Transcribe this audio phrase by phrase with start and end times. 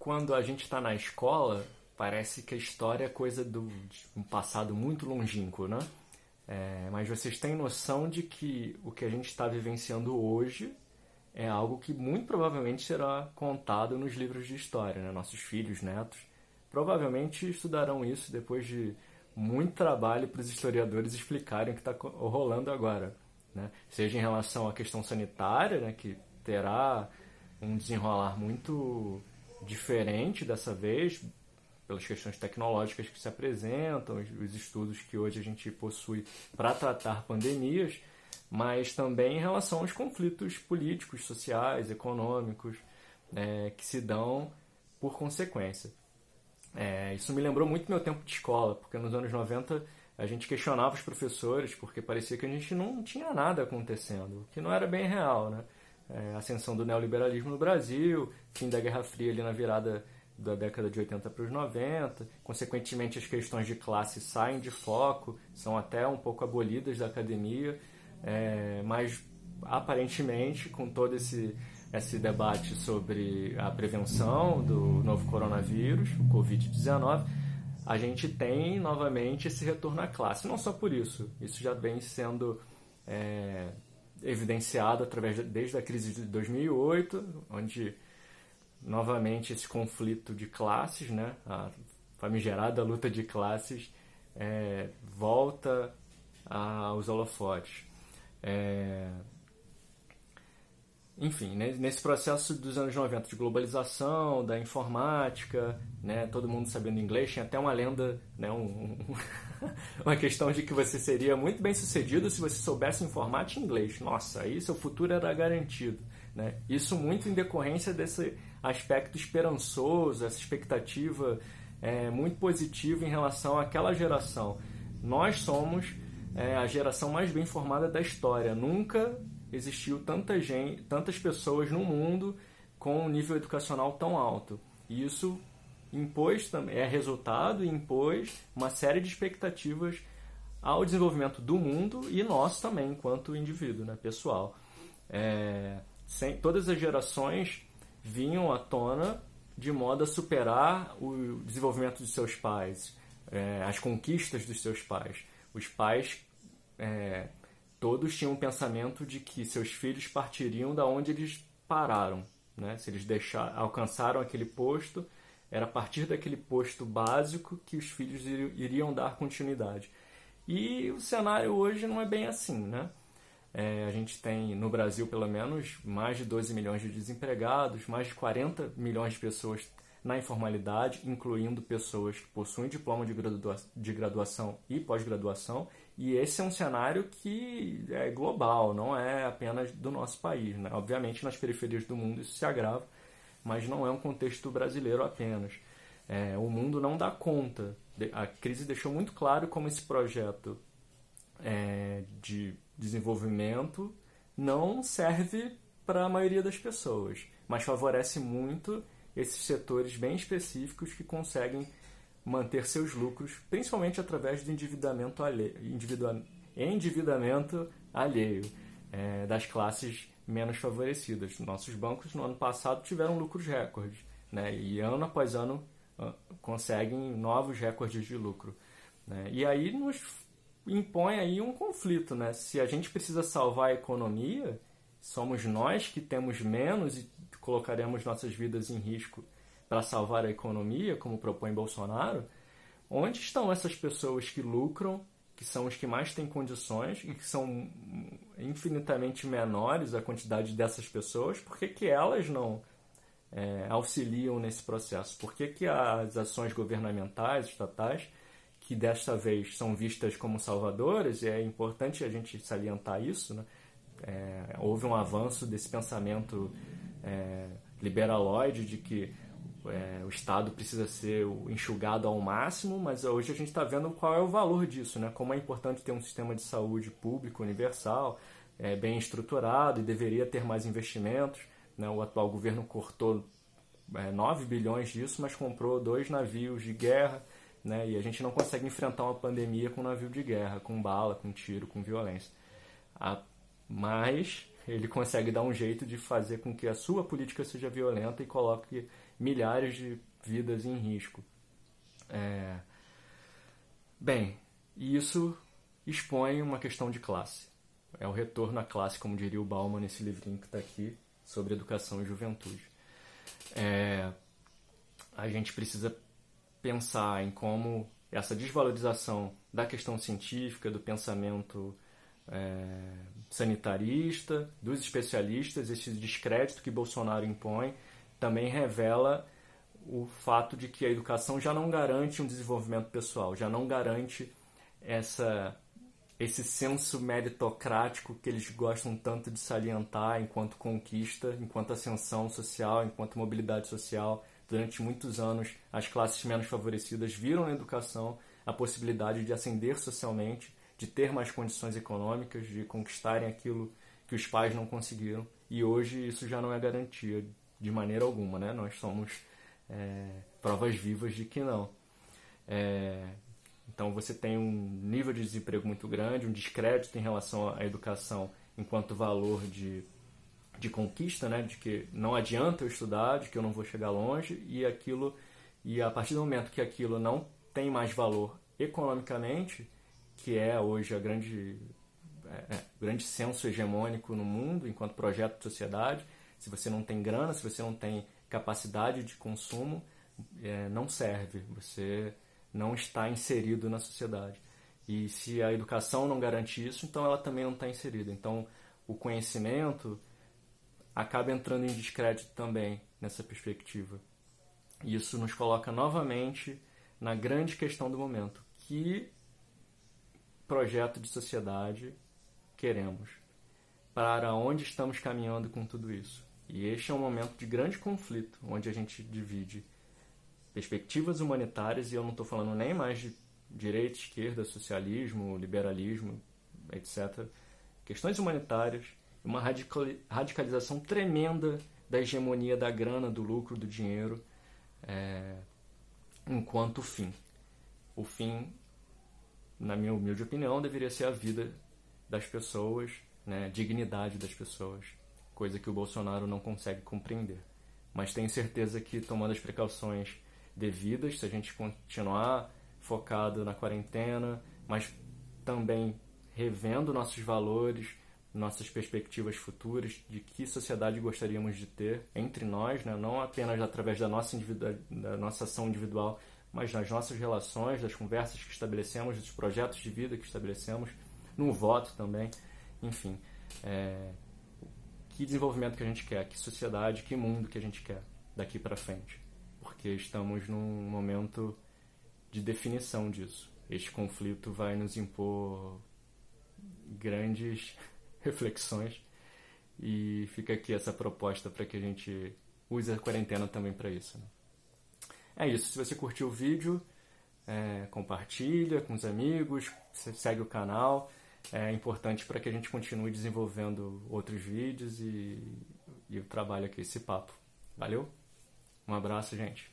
[0.00, 1.64] quando a gente está na escola,
[1.94, 5.78] parece que a história é coisa do, de um passado muito longínquo, né?
[6.48, 10.74] É, mas vocês têm noção de que o que a gente está vivenciando hoje
[11.34, 15.12] é algo que muito provavelmente será contado nos livros de história, né?
[15.12, 16.18] Nossos filhos, netos,
[16.70, 18.96] provavelmente estudarão isso depois de
[19.36, 23.14] muito trabalho para os historiadores explicarem o que está rolando agora,
[23.54, 23.70] né?
[23.90, 25.92] Seja em relação à questão sanitária, né?
[25.92, 27.06] Que terá
[27.60, 29.22] um desenrolar muito
[29.62, 31.22] diferente dessa vez,
[31.86, 36.24] pelas questões tecnológicas que se apresentam, os estudos que hoje a gente possui
[36.56, 37.98] para tratar pandemias,
[38.50, 42.76] mas também em relação aos conflitos políticos, sociais, econômicos
[43.34, 44.52] é, que se dão
[45.00, 45.90] por consequência.
[46.74, 49.84] É, isso me lembrou muito meu tempo de escola, porque nos anos 90
[50.16, 54.60] a gente questionava os professores porque parecia que a gente não tinha nada acontecendo, que
[54.60, 55.64] não era bem real, né?
[56.12, 60.04] É, ascensão do neoliberalismo no Brasil, fim da Guerra Fria ali na virada
[60.36, 65.38] da década de 80 para os 90, consequentemente as questões de classe saem de foco,
[65.54, 67.78] são até um pouco abolidas da academia,
[68.22, 69.22] é, mas
[69.62, 71.54] aparentemente com todo esse
[71.92, 77.26] esse debate sobre a prevenção do novo coronavírus, o Covid-19,
[77.84, 80.46] a gente tem novamente esse retorno à classe.
[80.46, 82.60] Não só por isso, isso já vem sendo
[83.06, 83.70] é,
[84.22, 87.94] evidenciado através de, desde a crise de 2008, onde
[88.82, 91.70] novamente esse conflito de classes, né, a
[92.18, 93.92] famigerada luta de classes,
[94.36, 95.94] é, volta
[96.44, 97.84] aos holofotes.
[98.42, 99.10] É,
[101.18, 107.30] enfim, nesse processo dos anos 90 de globalização, da informática, né, todo mundo sabendo inglês,
[107.30, 109.16] tinha até uma lenda, né, um, um,
[110.04, 114.00] uma questão de que você seria muito bem sucedido se você soubesse informática e inglês.
[114.00, 115.98] Nossa, aí seu futuro era garantido.
[116.34, 116.54] Né?
[116.68, 121.38] Isso muito em decorrência desse aspecto esperançoso, essa expectativa
[121.80, 124.58] é, muito positiva em relação àquela geração.
[125.02, 125.94] Nós somos
[126.34, 128.54] é, a geração mais bem formada da história.
[128.54, 129.18] Nunca
[129.52, 132.36] existiu tanta gente, tantas pessoas no mundo
[132.78, 134.60] com um nível educacional tão alto.
[134.88, 135.40] E isso
[135.92, 139.98] impôs também é resultado e impôs uma série de expectativas
[140.62, 144.56] ao desenvolvimento do mundo e nós também enquanto indivíduo, né, pessoal.
[145.08, 147.62] É, sem, todas as gerações
[148.02, 149.22] vinham à tona
[149.56, 152.96] de modo a superar o desenvolvimento dos seus pais,
[153.30, 155.18] é, as conquistas dos seus pais.
[155.52, 156.18] Os pais
[156.78, 157.28] é,
[157.78, 162.24] todos tinham um pensamento de que seus filhos partiriam da onde eles pararam,
[162.56, 162.76] né?
[162.78, 165.06] Se eles deixar, alcançaram aquele posto,
[165.50, 169.90] era a partir daquele posto básico que os filhos iriam dar continuidade.
[170.46, 172.90] E o cenário hoje não é bem assim, né?
[173.52, 178.06] É, a gente tem no Brasil, pelo menos, mais de 12 milhões de desempregados, mais
[178.06, 179.68] de 40 milhões de pessoas
[180.02, 185.68] na informalidade, incluindo pessoas que possuem diploma de, gradua de graduação e pós-graduação,
[185.98, 190.56] e esse é um cenário que é global, não é apenas do nosso país.
[190.56, 190.70] Né?
[190.72, 192.86] Obviamente, nas periferias do mundo isso se agrava,
[193.44, 195.54] mas não é um contexto brasileiro apenas.
[196.08, 197.76] É, o mundo não dá conta.
[198.12, 200.58] A crise deixou muito claro como esse projeto
[201.44, 203.94] é, de desenvolvimento
[204.36, 208.82] não serve para a maioria das pessoas, mas favorece muito
[209.16, 211.68] esses setores bem específicos que conseguem
[212.24, 215.56] manter seus lucros, principalmente através do endividamento alheio,
[216.56, 218.42] endividamento alheio
[218.92, 221.38] é, das classes menos favorecidas.
[221.40, 223.98] Nossos bancos no ano passado tiveram lucros recordes,
[224.30, 224.54] né?
[224.54, 225.62] e ano após ano
[226.40, 228.56] conseguem novos recordes de lucro.
[229.06, 229.28] Né?
[229.32, 230.00] E aí nos
[230.66, 232.14] impõe aí um conflito.
[232.14, 232.32] Né?
[232.32, 234.60] Se a gente precisa salvar a economia,
[235.00, 237.10] somos nós que temos menos e
[237.40, 239.24] colocaremos nossas vidas em risco
[239.68, 242.24] para salvar a economia, como propõe Bolsonaro,
[242.88, 245.04] onde estão essas pessoas que lucram,
[245.40, 247.66] que são os que mais têm condições e que são
[248.36, 252.60] infinitamente menores a quantidade dessas pessoas, por que, que elas não
[253.32, 255.16] é, auxiliam nesse processo?
[255.16, 258.06] Por que, que as ações governamentais, estatais,
[258.60, 263.44] que desta vez são vistas como salvadoras, e é importante a gente salientar isso, né?
[264.02, 266.50] É, houve um avanço desse pensamento
[267.02, 267.46] é,
[267.80, 269.14] liberaloide de que
[269.66, 274.14] é, o Estado precisa ser enxugado ao máximo, mas hoje a gente está vendo qual
[274.14, 275.10] é o valor disso, né?
[275.12, 278.18] como é importante ter um sistema de saúde público universal,
[278.58, 281.42] é, bem estruturado e deveria ter mais investimentos.
[281.76, 281.88] Né?
[281.88, 283.24] O atual governo cortou
[283.94, 287.22] é, 9 bilhões disso, mas comprou dois navios de guerra
[287.62, 287.86] né?
[287.88, 291.14] e a gente não consegue enfrentar uma pandemia com um navio de guerra, com bala,
[291.14, 292.32] com tiro, com violência.
[292.98, 293.20] A,
[293.68, 298.22] mas ele consegue dar um jeito de fazer com que a sua política seja violenta
[298.22, 298.88] e coloque
[299.20, 301.22] milhares de vidas em risco.
[302.08, 302.58] É...
[304.00, 304.36] Bem,
[304.76, 305.36] isso
[305.86, 307.48] expõe uma questão de classe.
[307.98, 311.54] É o retorno à classe, como diria o Bauman nesse livrinho que está aqui, sobre
[311.54, 312.64] educação e juventude.
[313.54, 314.10] É...
[315.16, 315.94] A gente precisa
[316.62, 321.76] pensar em como essa desvalorização da questão científica, do pensamento
[322.28, 322.92] é,
[323.28, 327.74] sanitarista, dos especialistas, esse descrédito que Bolsonaro impõe,
[328.20, 329.26] também revela
[329.86, 334.30] o fato de que a educação já não garante um desenvolvimento pessoal, já não garante
[334.82, 335.56] essa
[336.18, 343.18] esse senso meritocrático que eles gostam tanto de salientar enquanto conquista, enquanto ascensão social, enquanto
[343.18, 344.22] mobilidade social.
[344.46, 350.54] Durante muitos anos, as classes menos favorecidas viram na educação a possibilidade de ascender socialmente,
[350.76, 353.72] de ter mais condições econômicas, de conquistarem aquilo
[354.06, 355.26] que os pais não conseguiram.
[355.48, 357.24] E hoje isso já não é garantia
[357.60, 358.52] de maneira alguma, né?
[358.52, 359.12] Nós somos
[359.68, 360.08] é,
[360.40, 361.70] provas vivas de que não.
[362.48, 363.06] É,
[363.68, 368.30] então você tem um nível de desemprego muito grande, um descrédito em relação à educação
[368.58, 369.84] enquanto valor de,
[370.58, 371.42] de conquista, né?
[371.42, 375.16] De que não adianta eu estudar, de que eu não vou chegar longe e aquilo
[375.64, 379.68] e a partir do momento que aquilo não tem mais valor economicamente,
[380.16, 381.58] que é hoje a grande
[382.26, 386.04] é, é, grande senso hegemônico no mundo enquanto projeto de sociedade,
[386.40, 389.84] se você não tem grana, se você não tem capacidade de consumo,
[390.42, 391.40] é, não serve.
[391.50, 392.14] Você
[392.52, 394.40] não está inserido na sociedade.
[394.88, 398.10] E se a educação não garante isso, então ela também não está inserida.
[398.10, 398.46] Então,
[398.86, 400.00] o conhecimento
[400.96, 404.00] acaba entrando em descrédito também nessa perspectiva.
[404.82, 406.60] E isso nos coloca novamente
[406.98, 409.12] na grande questão do momento: que
[410.48, 411.94] projeto de sociedade
[412.56, 413.10] queremos?
[413.92, 416.29] Para onde estamos caminhando com tudo isso?
[416.52, 419.64] E este é um momento de grande conflito, onde a gente divide
[420.52, 423.12] perspectivas humanitárias, e eu não estou falando nem mais de
[423.48, 426.20] direita, esquerda, socialismo, liberalismo,
[426.72, 427.24] etc.
[427.84, 428.84] Questões humanitárias,
[429.24, 429.40] uma
[430.08, 434.22] radicalização tremenda da hegemonia da grana, do lucro, do dinheiro,
[434.82, 435.36] é,
[436.28, 437.12] enquanto fim.
[437.94, 438.52] O fim,
[439.58, 441.52] na minha humilde opinião, deveria ser a vida
[442.08, 442.90] das pessoas,
[443.24, 444.84] né, a dignidade das pessoas,
[445.40, 447.38] coisa que o Bolsonaro não consegue compreender.
[447.94, 450.18] Mas tenho certeza que, tomando as precauções
[450.54, 454.94] devidas, se a gente continuar focado na quarentena, mas
[455.42, 455.98] também
[456.34, 457.88] revendo nossos valores,
[458.34, 462.94] nossas perspectivas futuras de que sociedade gostaríamos de ter entre nós, né?
[462.94, 464.38] não apenas através da nossa,
[464.90, 466.20] da nossa ação individual,
[466.52, 470.90] mas nas nossas relações, das conversas que estabelecemos, dos projetos de vida que estabelecemos,
[471.34, 472.30] no voto também,
[472.82, 473.18] enfim.
[473.64, 474.10] É,
[475.10, 478.02] que desenvolvimento que a gente quer, que sociedade, que mundo que a gente quer
[478.36, 479.20] daqui para frente.
[479.60, 481.56] Porque estamos num momento
[482.30, 483.50] de definição disso.
[483.68, 485.80] Este conflito vai nos impor
[486.98, 487.76] grandes
[488.20, 489.02] reflexões
[489.78, 492.34] e fica aqui essa proposta para que a gente
[492.68, 494.18] use a quarentena também para isso.
[494.18, 494.24] Né?
[495.36, 495.72] É isso.
[495.72, 496.80] Se você curtiu o vídeo,
[497.46, 501.10] é, compartilha com os amigos, segue o canal.
[501.52, 505.42] É importante para que a gente continue desenvolvendo outros vídeos e,
[506.08, 507.32] e o trabalho aqui, esse papo.
[507.76, 508.08] Valeu?
[508.86, 509.70] Um abraço, gente.